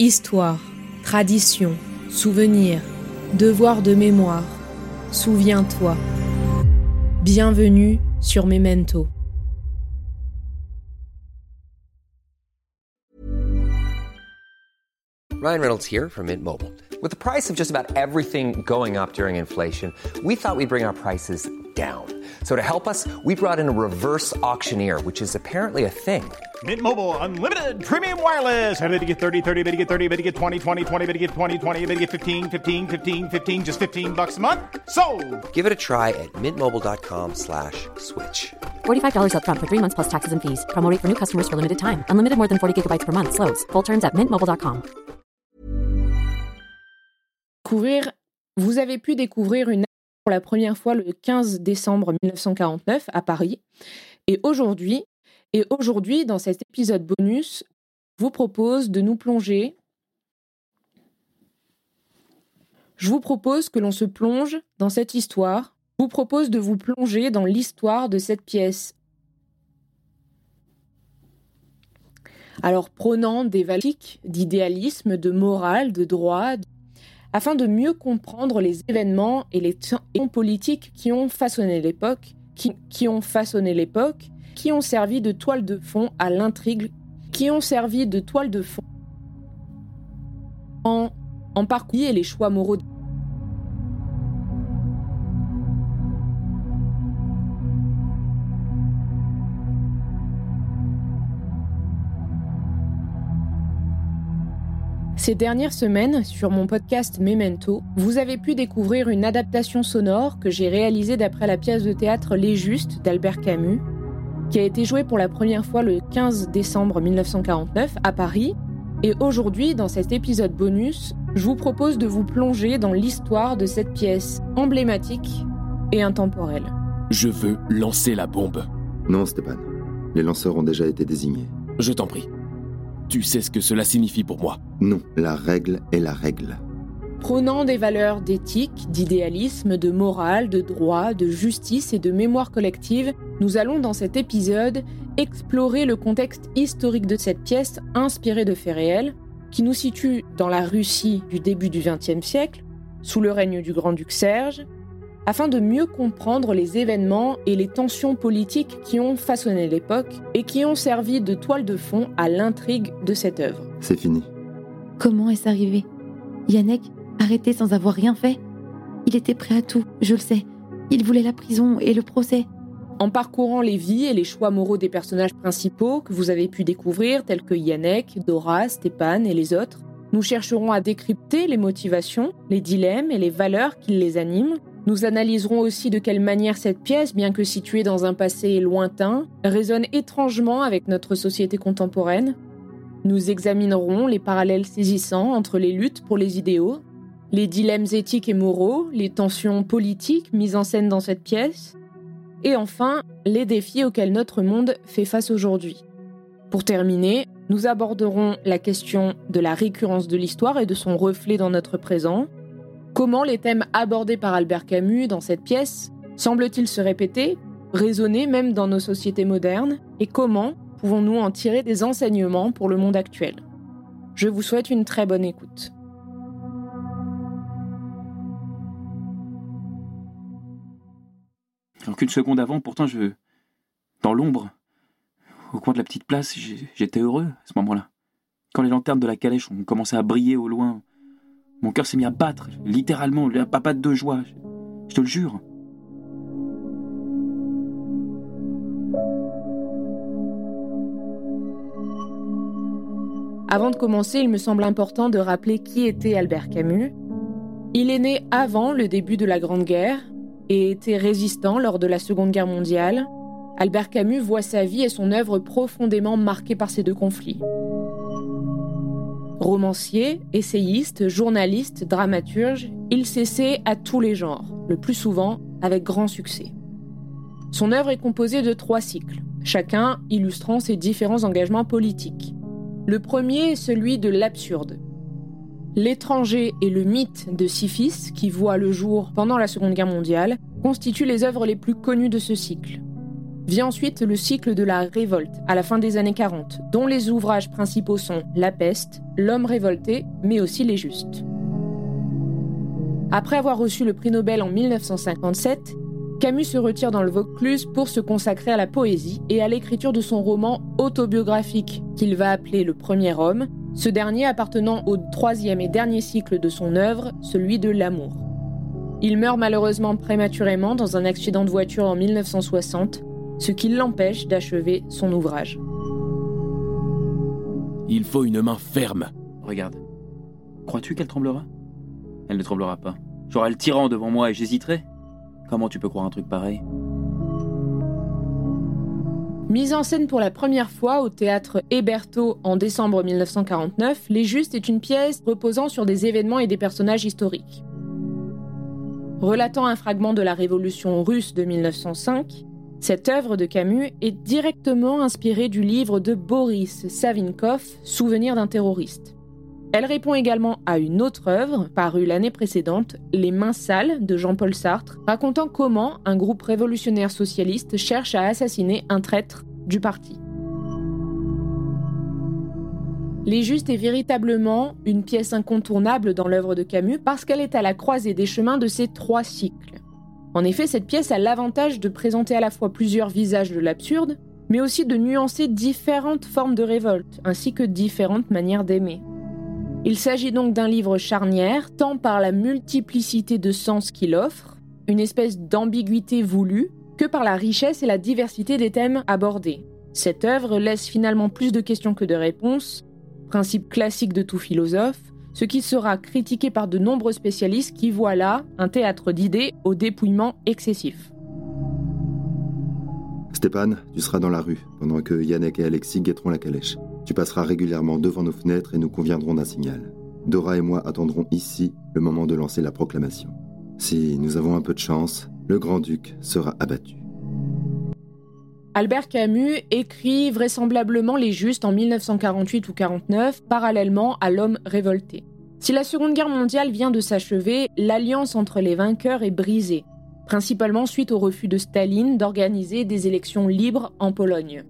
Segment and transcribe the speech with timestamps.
[0.00, 0.58] Histoire,
[1.04, 1.78] tradition,
[2.10, 2.82] souvenir,
[3.34, 4.42] devoir de mémoire.
[5.12, 5.96] Souviens-toi.
[7.22, 9.06] Bienvenue sur Memento.
[15.32, 16.72] Ryan Reynolds here from Mint Mobile.
[17.00, 19.92] With the price of just about everything going up during inflation,
[20.24, 22.06] we thought we'd bring our prices down.
[22.42, 26.24] So to help us, we brought in a reverse auctioneer, which is apparently a thing.
[26.64, 28.80] Mint Mobile unlimited premium wireless.
[28.80, 31.06] Ready to get 30, 30, bit to get 30, bit to get 20, 20, 20,
[31.06, 34.36] bit to get 20, 20, bit to get 15, 15, 15, 15 just 15 bucks
[34.36, 34.60] a month?
[34.88, 35.04] So,
[35.52, 38.54] Give it a try at mintmobile.com slash switch.
[38.84, 40.64] $45 upfront for three months plus taxes and fees.
[40.70, 42.04] Promo for new customers for limited time.
[42.08, 43.34] Unlimited more than 40 gigabytes per month.
[43.34, 43.64] Slows.
[43.72, 44.82] Full terms at mintmobile.com.
[47.64, 48.12] Découvrir,
[48.56, 49.84] vous avez pu découvrir une
[50.24, 53.60] pour la première fois le 15 décembre 1949 à Paris.
[54.26, 55.04] Et aujourd'hui,
[55.54, 57.62] et aujourd'hui, dans cet épisode bonus,
[58.18, 59.76] je vous propose de nous plonger.
[62.96, 65.76] Je vous propose que l'on se plonge dans cette histoire.
[65.96, 68.96] Je vous propose de vous plonger dans l'histoire de cette pièce.
[72.64, 73.92] Alors, prônant des valeurs
[74.24, 76.54] d'idéalisme, de morale, de droit,
[77.32, 82.72] afin de mieux comprendre les événements et les temps politiques qui ont façonné l'époque, qui,
[82.90, 86.90] qui ont façonné l'époque, qui ont servi de toile de fond à l'intrigue,
[87.32, 88.82] qui ont servi de toile de fond
[90.84, 91.10] en,
[91.54, 92.78] en les choix moraux.
[105.24, 110.50] Ces dernières semaines, sur mon podcast Memento, vous avez pu découvrir une adaptation sonore que
[110.50, 113.80] j'ai réalisée d'après la pièce de théâtre Les Justes d'Albert Camus,
[114.50, 118.54] qui a été jouée pour la première fois le 15 décembre 1949 à Paris.
[119.02, 123.66] Et aujourd'hui, dans cet épisode bonus, je vous propose de vous plonger dans l'histoire de
[123.66, 125.44] cette pièce emblématique
[125.92, 126.64] et intemporelle.
[127.10, 128.64] Je veux lancer la bombe.
[129.08, 129.58] Non, Stéphane.
[130.14, 131.48] Les lanceurs ont déjà été désignés.
[131.78, 132.28] Je t'en prie.
[133.08, 134.58] Tu sais ce que cela signifie pour moi.
[134.80, 136.56] Non, la règle est la règle.
[137.20, 143.12] Prônant des valeurs d'éthique, d'idéalisme, de morale, de droit, de justice et de mémoire collective,
[143.40, 144.84] nous allons dans cet épisode
[145.16, 149.14] explorer le contexte historique de cette pièce inspirée de faits réels,
[149.50, 152.64] qui nous situe dans la Russie du début du XXe siècle,
[153.02, 154.66] sous le règne du grand-duc Serge,
[155.26, 160.42] afin de mieux comprendre les événements et les tensions politiques qui ont façonné l'époque et
[160.42, 163.62] qui ont servi de toile de fond à l'intrigue de cette œuvre.
[163.80, 164.22] C'est fini.
[164.98, 165.84] Comment est-ce arrivé?
[166.48, 166.82] Yannick,
[167.20, 168.38] arrêté sans avoir rien fait?
[169.06, 170.44] Il était prêt à tout, je le sais.
[170.90, 172.46] Il voulait la prison et le procès.
[173.00, 176.62] En parcourant les vies et les choix moraux des personnages principaux que vous avez pu
[176.62, 179.80] découvrir, tels que Yannick, Dora, Stéphane et les autres,
[180.12, 184.58] nous chercherons à décrypter les motivations, les dilemmes et les valeurs qui les animent.
[184.86, 189.26] Nous analyserons aussi de quelle manière cette pièce, bien que située dans un passé lointain,
[189.42, 192.36] résonne étrangement avec notre société contemporaine.
[193.02, 196.78] Nous examinerons les parallèles saisissants entre les luttes pour les idéaux,
[197.32, 201.76] les dilemmes éthiques et moraux, les tensions politiques mises en scène dans cette pièce,
[202.44, 205.84] et enfin les défis auxquels notre monde fait face aujourd'hui.
[206.50, 211.36] Pour terminer, nous aborderons la question de la récurrence de l'histoire et de son reflet
[211.36, 212.26] dans notre présent.
[212.92, 217.36] Comment les thèmes abordés par Albert Camus dans cette pièce semblent-ils se répéter,
[217.72, 222.76] résonner même dans nos sociétés modernes, et comment pouvons-nous en tirer des enseignements pour le
[222.76, 223.34] monde actuel?
[224.14, 225.72] Je vous souhaite une très bonne écoute.
[231.92, 233.12] Qu'une seconde avant, pourtant, je.
[234.02, 234.50] Dans l'ombre,
[235.52, 236.36] au coin de la petite place,
[236.74, 237.88] j'étais heureux à ce moment-là.
[238.54, 240.82] Quand les lanternes de la calèche ont commencé à briller au loin,
[241.62, 244.22] mon cœur s'est mis à battre, littéralement, à papatte de joie.
[244.88, 245.40] Je te le jure.
[253.48, 256.92] Avant de commencer, il me semble important de rappeler qui était Albert Camus.
[257.72, 260.00] Il est né avant le début de la Grande Guerre
[260.48, 263.06] et était résistant lors de la Seconde Guerre mondiale.
[263.56, 267.38] Albert Camus voit sa vie et son œuvre profondément marquées par ces deux conflits.
[269.40, 276.08] Romancier, essayiste, journaliste, dramaturge, il s'essaie à tous les genres, le plus souvent avec grand
[276.08, 276.52] succès.
[277.52, 282.34] Son œuvre est composée de trois cycles, chacun illustrant ses différents engagements politiques.
[282.86, 284.78] Le premier est celui de l'absurde.
[285.76, 290.38] L'étranger et le mythe de Sisyphe, qui voit le jour pendant la Seconde Guerre mondiale,
[290.62, 292.80] constituent les œuvres les plus connues de ce cycle.
[293.48, 297.10] Vient ensuite le cycle de la révolte, à la fin des années 40, dont les
[297.10, 301.24] ouvrages principaux sont La peste, L'homme révolté, mais aussi Les Justes.
[303.10, 305.58] Après avoir reçu le prix Nobel en 1957,
[306.20, 309.92] Camus se retire dans le Vaucluse pour se consacrer à la poésie et à l'écriture
[309.92, 315.60] de son roman autobiographique, qu'il va appeler Le Premier Homme, ce dernier appartenant au troisième
[315.60, 318.16] et dernier cycle de son œuvre, celui de l'amour.
[319.02, 323.02] Il meurt malheureusement prématurément dans un accident de voiture en 1960,
[323.38, 325.58] ce qui l'empêche d'achever son ouvrage.
[327.88, 329.06] Il faut une main ferme.
[329.42, 329.76] Regarde.
[330.66, 331.44] Crois-tu qu'elle tremblera?
[332.28, 332.94] Elle ne tremblera pas.
[333.28, 334.84] J'aurai le tyran devant moi et j'hésiterai
[335.50, 336.62] Comment tu peux croire un truc pareil?
[339.54, 344.56] Mise en scène pour la première fois au théâtre Héberto en décembre 1949, Les Justes
[344.56, 347.62] est une pièce reposant sur des événements et des personnages historiques.
[349.20, 352.44] Relatant un fragment de la révolution russe de 1905,
[352.80, 359.13] cette œuvre de Camus est directement inspirée du livre de Boris Savinkov, Souvenir d'un terroriste.
[359.76, 364.54] Elle répond également à une autre œuvre, parue l'année précédente, Les Mains sales de Jean-Paul
[364.54, 370.16] Sartre, racontant comment un groupe révolutionnaire socialiste cherche à assassiner un traître du parti.
[373.26, 377.62] Les Justes est véritablement une pièce incontournable dans l'œuvre de Camus parce qu'elle est à
[377.62, 379.80] la croisée des chemins de ces trois cycles.
[380.34, 384.18] En effet, cette pièce a l'avantage de présenter à la fois plusieurs visages de l'absurde,
[384.48, 389.00] mais aussi de nuancer différentes formes de révolte, ainsi que différentes manières d'aimer.
[389.86, 394.56] Il s'agit donc d'un livre charnière, tant par la multiplicité de sens qu'il offre,
[394.88, 399.66] une espèce d'ambiguïté voulue, que par la richesse et la diversité des thèmes abordés.
[399.92, 402.82] Cette œuvre laisse finalement plus de questions que de réponses,
[403.28, 405.00] principe classique de tout philosophe,
[405.34, 409.74] ce qui sera critiqué par de nombreux spécialistes qui voient là un théâtre d'idées au
[409.74, 411.12] dépouillement excessif.
[413.34, 416.76] Stéphane, tu seras dans la rue pendant que Yannick et Alexis guetteront la calèche.
[417.04, 419.92] Tu passeras régulièrement devant nos fenêtres et nous conviendrons d'un signal.
[420.26, 423.30] Dora et moi attendrons ici le moment de lancer la proclamation.
[423.78, 426.96] Si nous avons un peu de chance, le grand-duc sera abattu.
[428.72, 435.22] Albert Camus écrit vraisemblablement Les Justes en 1948 ou 49, parallèlement à L'homme révolté.
[435.60, 439.84] Si la Seconde Guerre mondiale vient de s'achever, l'alliance entre les vainqueurs est brisée,
[440.26, 444.64] principalement suite au refus de Staline d'organiser des élections libres en Pologne.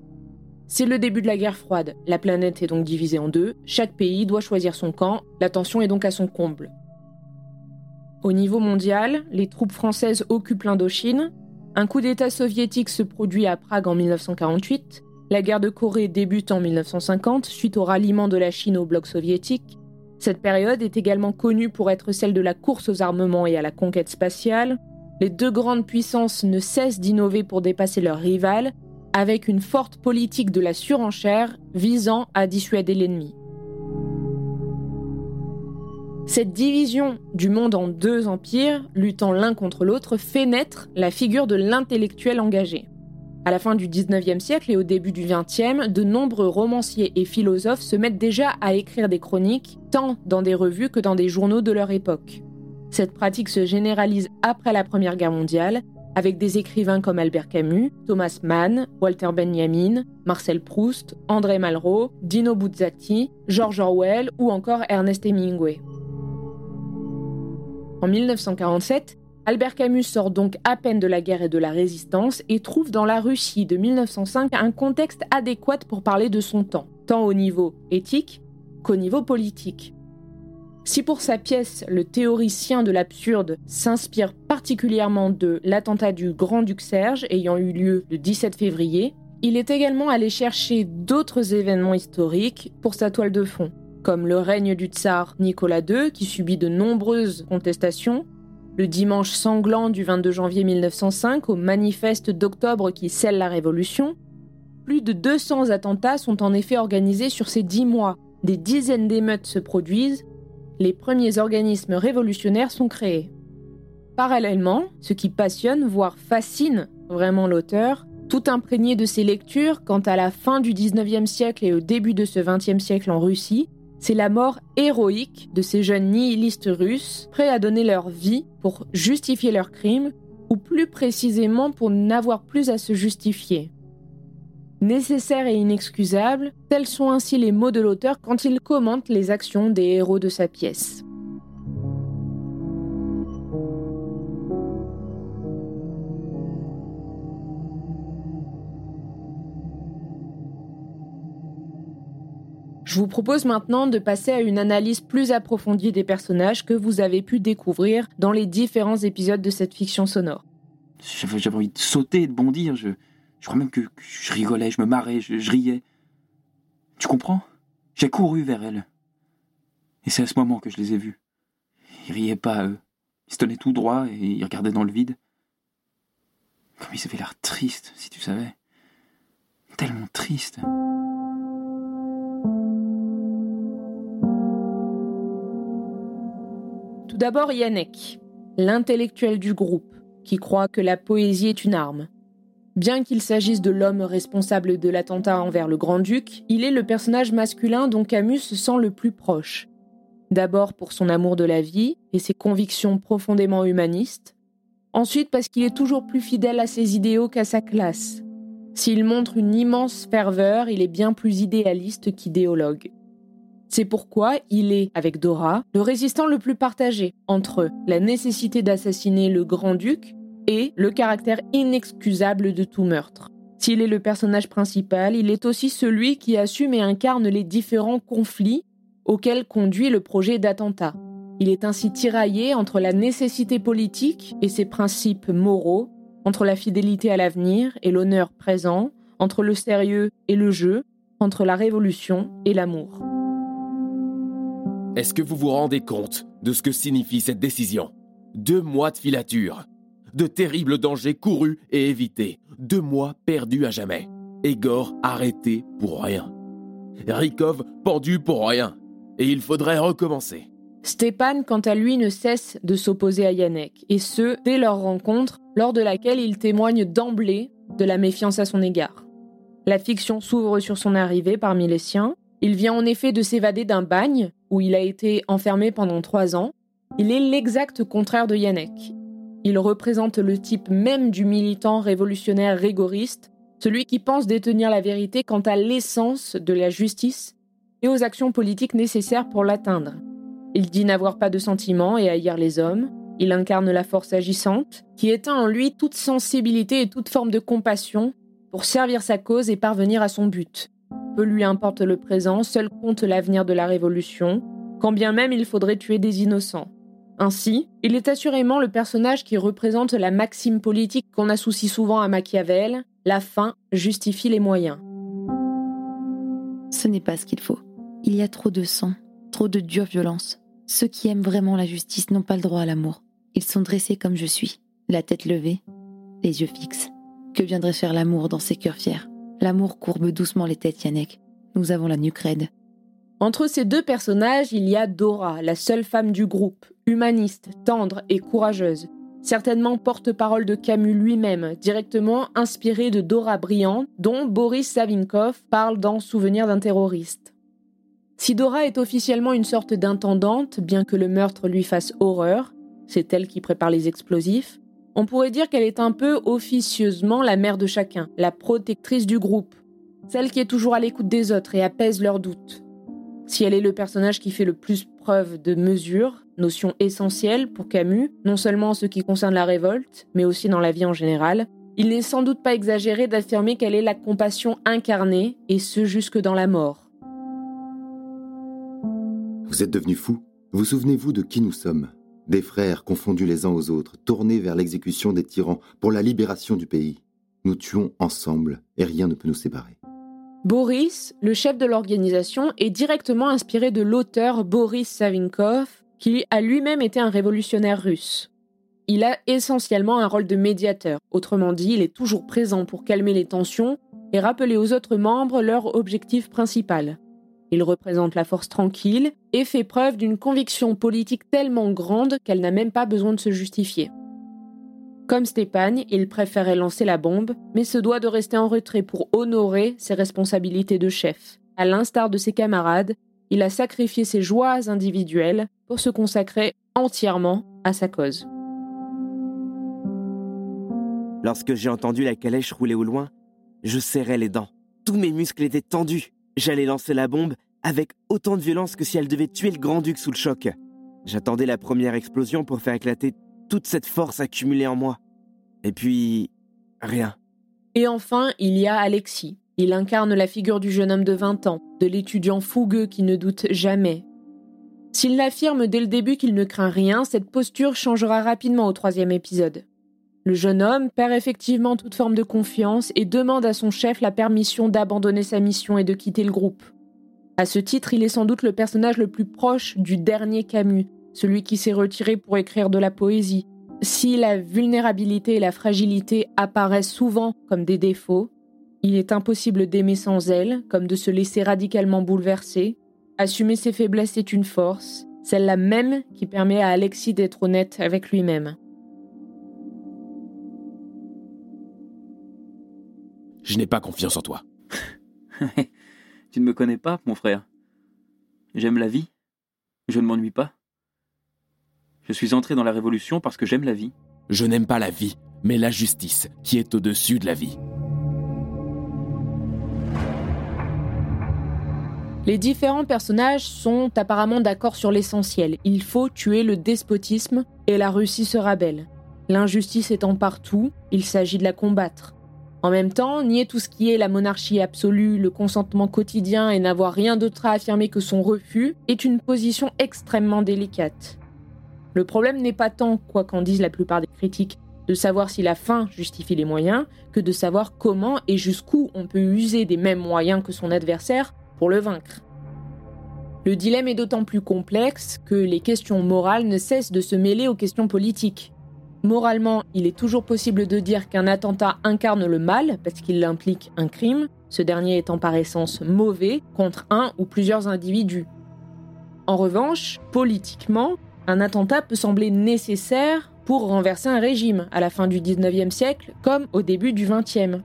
[0.66, 3.94] C'est le début de la guerre froide, la planète est donc divisée en deux, chaque
[3.94, 6.70] pays doit choisir son camp, la tension est donc à son comble.
[8.22, 11.32] Au niveau mondial, les troupes françaises occupent l'Indochine,
[11.74, 16.52] un coup d'État soviétique se produit à Prague en 1948, la guerre de Corée débute
[16.52, 19.78] en 1950 suite au ralliement de la Chine au bloc soviétique.
[20.18, 23.62] Cette période est également connue pour être celle de la course aux armements et à
[23.62, 24.78] la conquête spatiale.
[25.20, 28.72] Les deux grandes puissances ne cessent d'innover pour dépasser leurs rivales
[29.14, 33.34] avec une forte politique de la surenchère visant à dissuader l'ennemi.
[36.26, 41.46] Cette division du monde en deux empires, luttant l'un contre l'autre, fait naître la figure
[41.46, 42.86] de l'intellectuel engagé.
[43.44, 47.26] À la fin du 19e siècle et au début du 20e, de nombreux romanciers et
[47.26, 51.28] philosophes se mettent déjà à écrire des chroniques, tant dans des revues que dans des
[51.28, 52.42] journaux de leur époque.
[52.90, 55.82] Cette pratique se généralise après la Première Guerre mondiale
[56.14, 62.54] avec des écrivains comme Albert Camus, Thomas Mann, Walter Benjamin, Marcel Proust, André Malraux, Dino
[62.54, 65.80] Buzzati, George Orwell ou encore Ernest Hemingway.
[68.02, 72.42] En 1947, Albert Camus sort donc à peine de la guerre et de la résistance
[72.48, 76.86] et trouve dans la Russie de 1905 un contexte adéquat pour parler de son temps,
[77.06, 78.40] tant au niveau éthique
[78.82, 79.93] qu'au niveau politique.
[80.86, 87.24] Si pour sa pièce, le théoricien de l'absurde s'inspire particulièrement de l'attentat du Grand-Duc Serge
[87.30, 92.94] ayant eu lieu le 17 février, il est également allé chercher d'autres événements historiques pour
[92.94, 93.72] sa toile de fond,
[94.02, 98.26] comme le règne du tsar Nicolas II qui subit de nombreuses contestations,
[98.76, 104.16] le dimanche sanglant du 22 janvier 1905 au manifeste d'octobre qui scelle la Révolution.
[104.84, 109.46] Plus de 200 attentats sont en effet organisés sur ces dix mois, des dizaines d'émeutes
[109.46, 110.24] se produisent
[110.78, 113.30] les premiers organismes révolutionnaires sont créés.
[114.16, 120.16] Parallèlement, ce qui passionne, voire fascine vraiment l'auteur, tout imprégné de ses lectures quant à
[120.16, 124.14] la fin du 19e siècle et au début de ce 20e siècle en Russie, c'est
[124.14, 129.50] la mort héroïque de ces jeunes nihilistes russes prêts à donner leur vie pour justifier
[129.50, 130.12] leurs crimes,
[130.50, 133.72] ou plus précisément pour n'avoir plus à se justifier
[134.86, 139.70] nécessaire et inexcusable, tels sont ainsi les mots de l'auteur quand il commente les actions
[139.70, 141.04] des héros de sa pièce.
[152.84, 157.00] Je vous propose maintenant de passer à une analyse plus approfondie des personnages que vous
[157.00, 160.44] avez pu découvrir dans les différents épisodes de cette fiction sonore.
[161.00, 162.76] J'avais envie de sauter, de bondir,
[163.44, 165.82] je crois même que, je rigolais, je me marrais, je, riais.
[166.98, 167.42] Tu comprends?
[167.94, 168.86] J'ai couru vers elle.
[170.06, 171.20] Et c'est à ce moment que je les ai vus.
[172.08, 172.78] Ils riaient pas, eux.
[173.28, 175.18] Ils se tenaient tout droit et ils regardaient dans le vide.
[176.78, 178.56] Comme ils avaient l'air tristes, si tu savais.
[179.76, 180.60] Tellement tristes.
[187.08, 188.20] Tout d'abord Yannick,
[188.56, 192.08] l'intellectuel du groupe, qui croit que la poésie est une arme.
[192.76, 197.30] Bien qu'il s'agisse de l'homme responsable de l'attentat envers le grand-duc, il est le personnage
[197.30, 199.68] masculin dont Camus se sent le plus proche.
[200.32, 204.34] D'abord pour son amour de la vie et ses convictions profondément humanistes,
[204.92, 208.22] ensuite parce qu'il est toujours plus fidèle à ses idéaux qu'à sa classe.
[208.74, 212.90] S'il montre une immense ferveur, il est bien plus idéaliste qu'idéologue.
[213.68, 219.28] C'est pourquoi il est, avec Dora, le résistant le plus partagé entre la nécessité d'assassiner
[219.30, 220.14] le grand-duc
[220.46, 223.30] et le caractère inexcusable de tout meurtre.
[223.58, 228.00] S'il est le personnage principal, il est aussi celui qui assume et incarne les différents
[228.00, 228.64] conflits
[229.04, 230.94] auxquels conduit le projet d'attentat.
[231.40, 235.90] Il est ainsi tiraillé entre la nécessité politique et ses principes moraux,
[236.24, 240.84] entre la fidélité à l'avenir et l'honneur présent, entre le sérieux et le jeu,
[241.20, 243.02] entre la révolution et l'amour.
[244.96, 247.90] Est-ce que vous vous rendez compte de ce que signifie cette décision?
[248.34, 249.64] Deux mois de filature,
[250.14, 254.08] de terribles dangers courus et évités, deux mois perdus à jamais.
[254.42, 256.32] Egor arrêté pour rien.
[257.06, 258.76] Rikov pendu pour rien.
[259.18, 260.50] Et il faudrait recommencer.
[260.82, 265.40] Stépan, quant à lui, ne cesse de s'opposer à Yannick, et ce, dès leur rencontre,
[265.56, 269.06] lors de laquelle il témoigne d'emblée de la méfiance à son égard.
[269.66, 273.64] La fiction s'ouvre sur son arrivée parmi les siens, il vient en effet de s'évader
[273.64, 276.52] d'un bagne où il a été enfermé pendant trois ans.
[276.98, 278.94] Il est l'exact contraire de Yannick.
[279.44, 285.22] Il représente le type même du militant révolutionnaire rigoriste, celui qui pense détenir la vérité
[285.22, 287.36] quant à l'essence de la justice
[287.82, 289.94] et aux actions politiques nécessaires pour l'atteindre.
[290.54, 292.90] Il dit n'avoir pas de sentiments et haïr les hommes.
[293.18, 297.38] Il incarne la force agissante, qui éteint en lui toute sensibilité et toute forme de
[297.38, 298.14] compassion
[298.50, 300.70] pour servir sa cause et parvenir à son but.
[301.16, 304.42] Peu lui importe le présent, seul compte l'avenir de la Révolution,
[304.80, 306.68] quand bien même il faudrait tuer des innocents.
[307.18, 312.08] Ainsi, il est assurément le personnage qui représente la maxime politique qu'on associe souvent à
[312.08, 314.78] Machiavel, la fin justifie les moyens.
[316.70, 317.60] Ce n'est pas ce qu'il faut.
[318.02, 318.94] Il y a trop de sang,
[319.30, 320.40] trop de dure violence.
[320.66, 323.02] Ceux qui aiment vraiment la justice n'ont pas le droit à l'amour.
[323.34, 325.62] Ils sont dressés comme je suis, la tête levée,
[326.22, 326.90] les yeux fixes.
[327.34, 329.08] Que viendrait faire l'amour dans ces cœurs fiers?
[329.40, 331.20] L'amour courbe doucement les têtes, Yannick.
[331.54, 332.48] Nous avons la nuque raide.
[333.24, 338.02] Entre ces deux personnages, il y a Dora, la seule femme du groupe, humaniste, tendre
[338.10, 338.88] et courageuse.
[339.22, 346.00] Certainement porte-parole de Camus lui-même, directement inspirée de Dora Briand, dont Boris Savinkov parle dans
[346.00, 347.32] Souvenir d'un terroriste.
[348.18, 352.52] Si Dora est officiellement une sorte d'intendante, bien que le meurtre lui fasse horreur,
[352.88, 354.60] c'est elle qui prépare les explosifs,
[354.94, 359.18] on pourrait dire qu'elle est un peu officieusement la mère de chacun, la protectrice du
[359.18, 359.54] groupe,
[360.10, 362.63] celle qui est toujours à l'écoute des autres et apaise leurs doutes.
[363.26, 367.68] Si elle est le personnage qui fait le plus preuve de mesure, notion essentielle pour
[367.68, 370.92] Camus, non seulement en ce qui concerne la révolte, mais aussi dans la vie en
[370.92, 375.84] général, il n'est sans doute pas exagéré d'affirmer qu'elle est la compassion incarnée, et ce
[375.84, 376.90] jusque dans la mort.
[379.46, 381.88] Vous êtes devenu fou Vous souvenez-vous de qui nous sommes?
[382.28, 386.56] Des frères confondus les uns aux autres, tournés vers l'exécution des tyrans pour la libération
[386.56, 387.00] du pays.
[387.44, 389.76] Nous tuons ensemble et rien ne peut nous séparer.
[390.44, 395.66] Boris, le chef de l'organisation, est directement inspiré de l'auteur Boris Savinkov,
[395.98, 398.30] qui a lui-même été un révolutionnaire russe.
[398.86, 403.14] Il a essentiellement un rôle de médiateur, autrement dit, il est toujours présent pour calmer
[403.14, 403.78] les tensions
[404.12, 406.98] et rappeler aux autres membres leur objectif principal.
[407.50, 412.50] Il représente la force tranquille et fait preuve d'une conviction politique tellement grande qu'elle n'a
[412.50, 413.90] même pas besoin de se justifier.
[415.06, 419.08] Comme Stéphane, il préférait lancer la bombe, mais se doit de rester en retrait pour
[419.12, 421.38] honorer ses responsabilités de chef.
[421.58, 422.94] À l'instar de ses camarades,
[423.28, 428.26] il a sacrifié ses joies individuelles pour se consacrer entièrement à sa cause.
[431.22, 433.10] Lorsque j'ai entendu la calèche rouler au loin,
[433.62, 434.48] je serrais les dents.
[434.86, 436.12] Tous mes muscles étaient tendus.
[436.36, 439.98] J'allais lancer la bombe avec autant de violence que si elle devait tuer le grand-duc
[439.98, 440.48] sous le choc.
[441.04, 443.12] J'attendais la première explosion pour faire éclater
[443.48, 444.98] toute cette force accumulée en moi.
[445.62, 446.30] Et puis,
[446.80, 447.14] rien.
[447.74, 449.36] Et enfin, il y a Alexis.
[449.56, 453.16] Il incarne la figure du jeune homme de 20 ans, de l'étudiant fougueux qui ne
[453.16, 454.04] doute jamais.
[454.92, 459.10] S'il l'affirme dès le début qu'il ne craint rien, cette posture changera rapidement au troisième
[459.10, 459.64] épisode.
[460.24, 464.10] Le jeune homme perd effectivement toute forme de confiance et demande à son chef la
[464.10, 466.62] permission d'abandonner sa mission et de quitter le groupe.
[467.36, 470.86] À ce titre, il est sans doute le personnage le plus proche du dernier Camus,
[471.14, 473.46] celui qui s'est retiré pour écrire de la poésie.
[473.80, 478.30] Si la vulnérabilité et la fragilité apparaissent souvent comme des défauts,
[478.82, 482.76] il est impossible d'aimer sans elles, comme de se laisser radicalement bouleverser.
[483.16, 488.10] Assumer ses faiblesses est une force, celle-là même qui permet à Alexis d'être honnête avec
[488.10, 488.56] lui-même.
[493.42, 494.42] Je n'ai pas confiance en toi.
[496.30, 497.46] tu ne me connais pas, mon frère.
[498.54, 499.12] J'aime la vie.
[499.88, 500.53] Je ne m'ennuie pas.
[502.06, 503.92] Je suis entré dans la Révolution parce que j'aime la vie.
[504.28, 507.58] Je n'aime pas la vie, mais la justice, qui est au-dessus de la vie.
[512.26, 515.56] Les différents personnages sont apparemment d'accord sur l'essentiel.
[515.64, 518.86] Il faut tuer le despotisme et la Russie sera belle.
[519.30, 522.14] L'injustice étant partout, il s'agit de la combattre.
[522.62, 526.58] En même temps, nier tout ce qui est la monarchie absolue, le consentement quotidien et
[526.58, 531.18] n'avoir rien d'autre à affirmer que son refus est une position extrêmement délicate.
[531.94, 534.58] Le problème n'est pas tant, quoi qu'en disent la plupart des critiques,
[534.88, 539.06] de savoir si la fin justifie les moyens, que de savoir comment et jusqu'où on
[539.06, 542.20] peut user des mêmes moyens que son adversaire pour le vaincre.
[543.46, 547.46] Le dilemme est d'autant plus complexe que les questions morales ne cessent de se mêler
[547.46, 548.52] aux questions politiques.
[549.02, 553.70] Moralement, il est toujours possible de dire qu'un attentat incarne le mal parce qu'il implique
[553.76, 558.24] un crime, ce dernier étant par essence mauvais, contre un ou plusieurs individus.
[559.26, 560.94] En revanche, politiquement,
[561.26, 566.12] un attentat peut sembler nécessaire pour renverser un régime à la fin du 19e siècle
[566.22, 567.60] comme au début du 20e.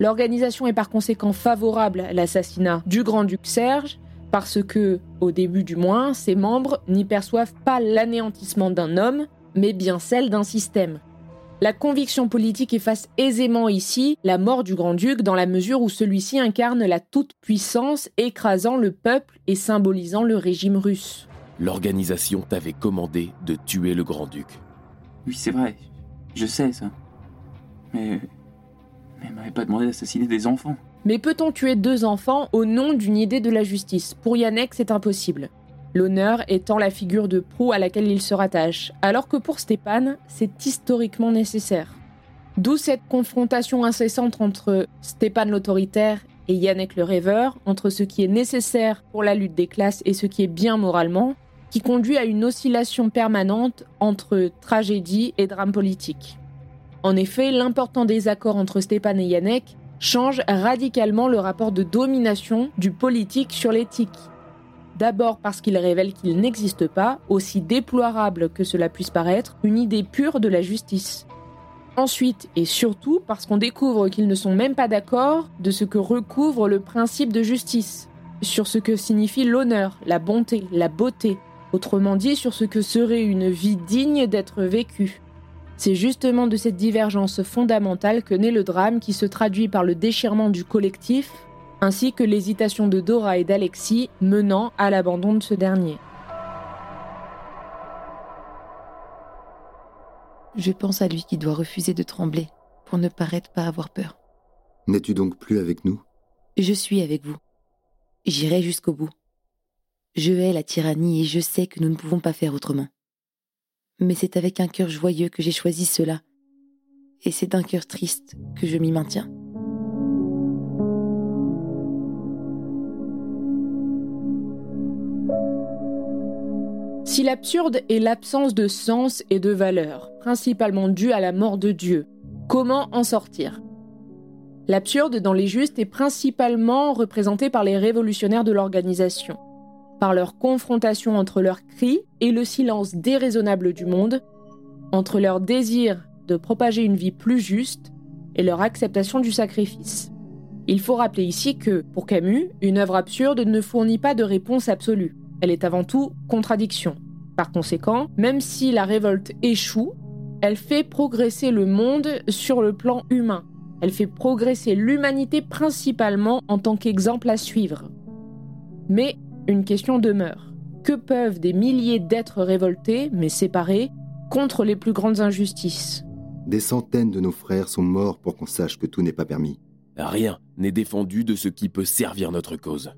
[0.00, 3.98] L'organisation est par conséquent favorable à l'assassinat du grand-duc Serge
[4.30, 9.72] parce que, au début du moins, ses membres n'y perçoivent pas l'anéantissement d'un homme, mais
[9.72, 11.00] bien celle d'un système.
[11.60, 16.38] La conviction politique efface aisément ici la mort du grand-duc dans la mesure où celui-ci
[16.38, 21.26] incarne la toute-puissance écrasant le peuple et symbolisant le régime russe.
[21.58, 24.46] L'organisation t'avait commandé de tuer le grand-duc.
[25.26, 25.76] Oui, c'est vrai.
[26.34, 26.90] Je sais ça.
[27.92, 28.20] Mais.
[29.20, 30.76] Mais elle m'avait pas demandé d'assassiner des enfants.
[31.04, 34.14] Mais peut-on tuer deux enfants au nom d'une idée de la justice?
[34.14, 35.50] Pour Yannick, c'est impossible
[35.94, 40.16] l'honneur étant la figure de proue à laquelle il se rattache, alors que pour Stéphane,
[40.26, 41.94] c'est historiquement nécessaire.
[42.56, 48.28] D'où cette confrontation incessante entre Stéphane l'autoritaire et Yannick le rêveur, entre ce qui est
[48.28, 51.34] nécessaire pour la lutte des classes et ce qui est bien moralement,
[51.70, 56.38] qui conduit à une oscillation permanente entre tragédie et drame politique.
[57.02, 62.90] En effet, l'important désaccord entre Stéphane et Yannick change radicalement le rapport de domination du
[62.90, 64.08] politique sur l'éthique,
[64.98, 70.02] D'abord parce qu'il révèle qu'il n'existe pas, aussi déplorable que cela puisse paraître, une idée
[70.02, 71.26] pure de la justice.
[71.96, 75.98] Ensuite et surtout parce qu'on découvre qu'ils ne sont même pas d'accord de ce que
[75.98, 78.08] recouvre le principe de justice,
[78.42, 81.38] sur ce que signifie l'honneur, la bonté, la beauté,
[81.72, 85.20] autrement dit sur ce que serait une vie digne d'être vécue.
[85.76, 89.94] C'est justement de cette divergence fondamentale que naît le drame qui se traduit par le
[89.94, 91.32] déchirement du collectif
[91.80, 95.98] ainsi que l'hésitation de Dora et d'Alexis menant à l'abandon de ce dernier.
[100.56, 102.48] Je pense à lui qui doit refuser de trembler
[102.84, 104.18] pour ne paraître pas avoir peur.
[104.88, 106.02] N'es-tu donc plus avec nous?
[106.56, 107.36] Je suis avec vous.
[108.26, 109.10] J'irai jusqu'au bout.
[110.18, 112.88] Je hais la tyrannie et je sais que nous ne pouvons pas faire autrement.
[114.00, 116.22] Mais c'est avec un cœur joyeux que j'ai choisi cela.
[117.22, 119.30] Et c'est d'un cœur triste que je m'y maintiens.
[127.04, 131.70] Si l'absurde est l'absence de sens et de valeur, principalement due à la mort de
[131.70, 132.08] Dieu,
[132.48, 133.62] comment en sortir?
[134.66, 139.38] L'absurde dans les justes est principalement représenté par les révolutionnaires de l'organisation,
[140.00, 144.22] par leur confrontation entre leurs cris et le silence déraisonnable du monde,
[144.92, 147.92] entre leur désir de propager une vie plus juste
[148.36, 150.12] et leur acceptation du sacrifice.
[150.66, 154.68] Il faut rappeler ici que, pour Camus, une œuvre absurde ne fournit pas de réponse
[154.68, 155.16] absolue.
[155.40, 156.96] Elle est avant tout contradiction.
[157.36, 159.94] Par conséquent, même si la révolte échoue,
[160.42, 163.44] elle fait progresser le monde sur le plan humain.
[163.80, 167.90] Elle fait progresser l'humanité principalement en tant qu'exemple à suivre.
[168.88, 169.16] Mais
[169.48, 170.52] une question demeure.
[170.84, 173.90] Que peuvent des milliers d'êtres révoltés, mais séparés,
[174.30, 176.04] contre les plus grandes injustices?
[176.46, 179.58] Des centaines de nos frères sont morts pour qu'on sache que tout n'est pas permis.
[179.96, 182.92] Rien n'est défendu de ce qui peut servir notre cause.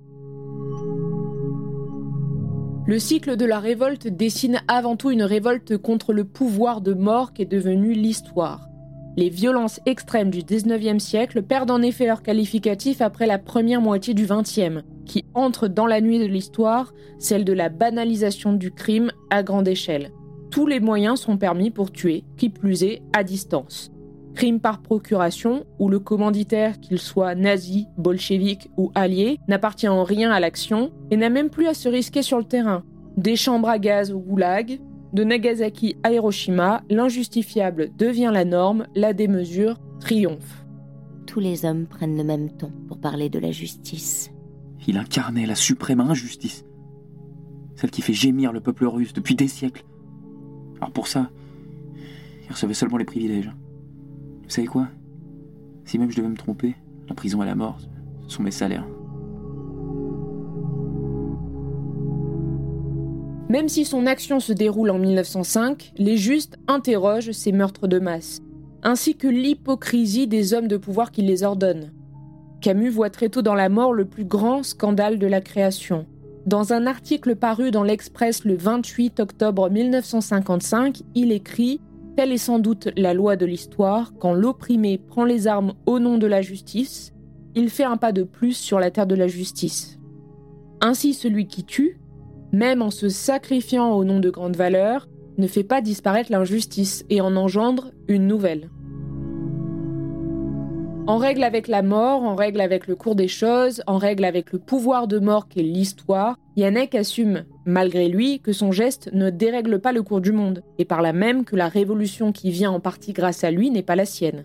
[2.86, 7.32] Le cycle de la révolte dessine avant tout une révolte contre le pouvoir de mort
[7.32, 8.69] qui est devenu l'histoire.
[9.16, 14.14] Les violences extrêmes du 19e siècle perdent en effet leur qualificatif après la première moitié
[14.14, 19.10] du 20e, qui entre dans la nuit de l'histoire, celle de la banalisation du crime
[19.30, 20.10] à grande échelle.
[20.50, 23.90] Tous les moyens sont permis pour tuer, qui plus est, à distance.
[24.34, 30.30] Crime par procuration, où le commanditaire, qu'il soit nazi, bolchevique ou allié, n'appartient en rien
[30.30, 32.84] à l'action et n'a même plus à se risquer sur le terrain.
[33.16, 34.80] Des chambres à gaz au goulag,
[35.12, 40.64] de Nagasaki à Hiroshima, l'injustifiable devient la norme, la démesure triomphe.
[41.26, 44.30] Tous les hommes prennent le même ton pour parler de la justice.
[44.86, 46.64] Il incarnait la suprême injustice.
[47.76, 49.84] Celle qui fait gémir le peuple russe depuis des siècles.
[50.78, 51.30] Alors pour ça,
[52.44, 53.50] il recevait seulement les privilèges.
[54.42, 54.88] Vous savez quoi?
[55.84, 56.74] Si même je devais me tromper,
[57.08, 57.78] la prison et la mort
[58.26, 58.86] sont mes salaires.
[63.50, 68.42] Même si son action se déroule en 1905, les justes interrogent ces meurtres de masse,
[68.84, 71.90] ainsi que l'hypocrisie des hommes de pouvoir qui les ordonnent.
[72.60, 76.06] Camus voit très tôt dans la mort le plus grand scandale de la création.
[76.46, 81.80] Dans un article paru dans l'Express le 28 octobre 1955, il écrit
[82.16, 86.18] Telle est sans doute la loi de l'histoire, quand l'opprimé prend les armes au nom
[86.18, 87.12] de la justice,
[87.56, 89.98] il fait un pas de plus sur la terre de la justice.
[90.80, 91.98] Ainsi celui qui tue,
[92.52, 95.08] même en se sacrifiant au nom de grandes valeurs,
[95.38, 98.70] ne fait pas disparaître l'injustice et en engendre une nouvelle.
[101.06, 104.52] En règle avec la mort, en règle avec le cours des choses, en règle avec
[104.52, 109.80] le pouvoir de mort qu'est l'histoire, Yannick assume, malgré lui, que son geste ne dérègle
[109.80, 112.80] pas le cours du monde, et par là même que la révolution qui vient en
[112.80, 114.44] partie grâce à lui n'est pas la sienne.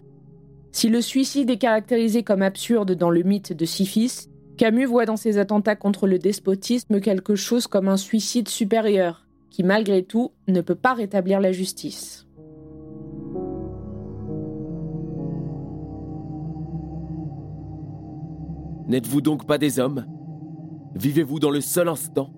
[0.72, 5.18] Si le suicide est caractérisé comme absurde dans le mythe de Sisyphe, Camus voit dans
[5.18, 10.62] ses attentats contre le despotisme quelque chose comme un suicide supérieur, qui malgré tout ne
[10.62, 12.26] peut pas rétablir la justice.
[18.88, 20.06] N'êtes-vous donc pas des hommes?
[20.94, 22.32] Vivez-vous dans le seul instant?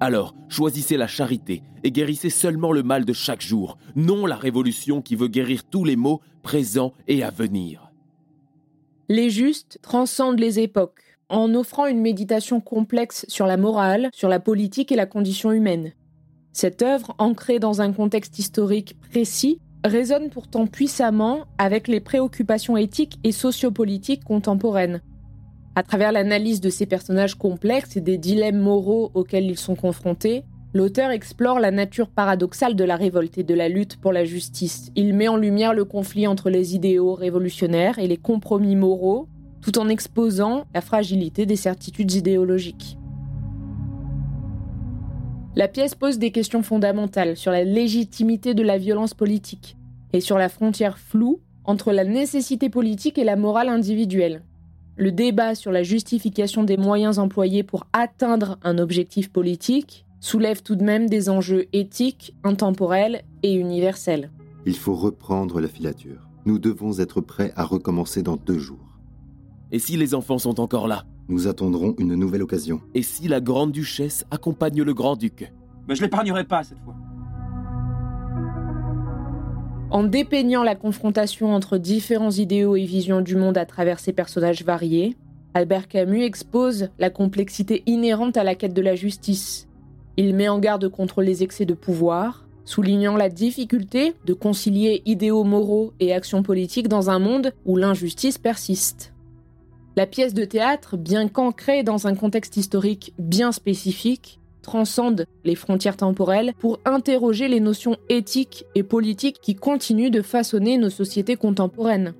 [0.00, 5.02] Alors, choisissez la charité et guérissez seulement le mal de chaque jour, non la révolution
[5.02, 7.90] qui veut guérir tous les maux présents et à venir.
[9.08, 14.38] Les justes transcendent les époques en offrant une méditation complexe sur la morale, sur la
[14.38, 15.92] politique et la condition humaine.
[16.52, 23.18] Cette œuvre, ancrée dans un contexte historique précis, résonne pourtant puissamment avec les préoccupations éthiques
[23.24, 25.00] et sociopolitiques contemporaines,
[25.74, 30.44] à travers l'analyse de ces personnages complexes et des dilemmes moraux auxquels ils sont confrontés,
[30.74, 34.90] l'auteur explore la nature paradoxale de la révolte et de la lutte pour la justice.
[34.96, 39.28] Il met en lumière le conflit entre les idéaux révolutionnaires et les compromis moraux,
[39.62, 42.98] tout en exposant la fragilité des certitudes idéologiques.
[45.54, 49.76] La pièce pose des questions fondamentales sur la légitimité de la violence politique
[50.12, 54.42] et sur la frontière floue entre la nécessité politique et la morale individuelle.
[54.96, 60.76] Le débat sur la justification des moyens employés pour atteindre un objectif politique soulève tout
[60.76, 64.30] de même des enjeux éthiques, intemporels et universels.
[64.64, 66.28] Il faut reprendre la filature.
[66.44, 68.91] Nous devons être prêts à recommencer dans deux jours.
[69.74, 71.06] Et si les enfants sont encore là?
[71.28, 72.82] Nous attendrons une nouvelle occasion.
[72.94, 75.50] Et si la grande-duchesse accompagne le grand-duc
[75.88, 76.94] Mais je l'épargnerai pas cette fois.
[79.90, 84.62] En dépeignant la confrontation entre différents idéaux et visions du monde à travers ses personnages
[84.62, 85.16] variés,
[85.54, 89.68] Albert Camus expose la complexité inhérente à la quête de la justice.
[90.18, 95.44] Il met en garde contre les excès de pouvoir, soulignant la difficulté de concilier idéaux
[95.44, 99.11] moraux et actions politiques dans un monde où l'injustice persiste.
[99.94, 105.98] La pièce de théâtre, bien qu'ancrée dans un contexte historique bien spécifique, transcende les frontières
[105.98, 112.14] temporelles pour interroger les notions éthiques et politiques qui continuent de façonner nos sociétés contemporaines.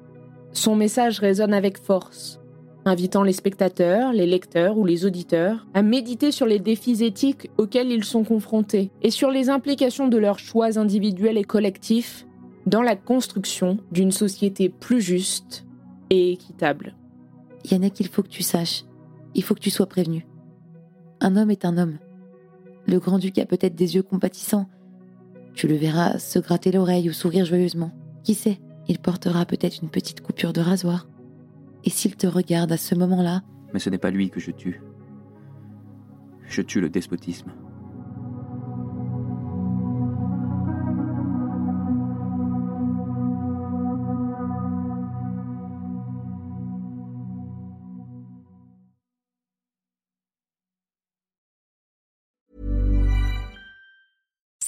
[0.52, 2.40] Son message résonne avec force,
[2.84, 7.90] invitant les spectateurs, les lecteurs ou les auditeurs à méditer sur les défis éthiques auxquels
[7.90, 12.26] ils sont confrontés et sur les implications de leurs choix individuels et collectifs
[12.66, 15.64] dans la construction d'une société plus juste
[16.10, 16.96] et équitable.
[17.70, 18.84] Yannick, il faut que tu saches,
[19.34, 20.26] il faut que tu sois prévenu.
[21.20, 21.98] Un homme est un homme.
[22.86, 24.68] Le grand-duc a peut-être des yeux compatissants.
[25.54, 27.92] Tu le verras se gratter l'oreille ou sourire joyeusement.
[28.24, 31.08] Qui sait, il portera peut-être une petite coupure de rasoir.
[31.84, 33.42] Et s'il te regarde à ce moment-là...
[33.72, 34.82] Mais ce n'est pas lui que je tue.
[36.46, 37.52] Je tue le despotisme.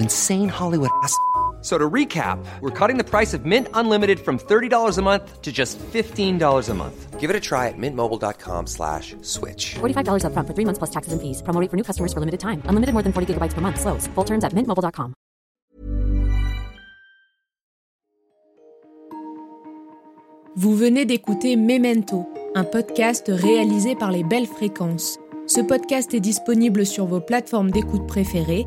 [0.00, 1.14] insane Hollywood ass?
[1.62, 5.52] So to recap, we're cutting the price of Mint Unlimited from $30 a month to
[5.52, 7.20] just $15 a month.
[7.20, 9.74] Give it a try at mintmobile.com slash switch.
[9.74, 11.42] $45 upfront for three months plus taxes and fees.
[11.42, 12.62] Promo rate for new customers for limited time.
[12.64, 13.78] Unlimited more than 40 gigabytes per month.
[13.78, 14.08] Slows.
[14.14, 15.12] Full terms at mintmobile.com.
[20.56, 25.18] Vous venez d'écouter Memento, un podcast réalisé par les Belles Fréquences.
[25.46, 28.66] Ce podcast est disponible sur vos plateformes d'écoute préférées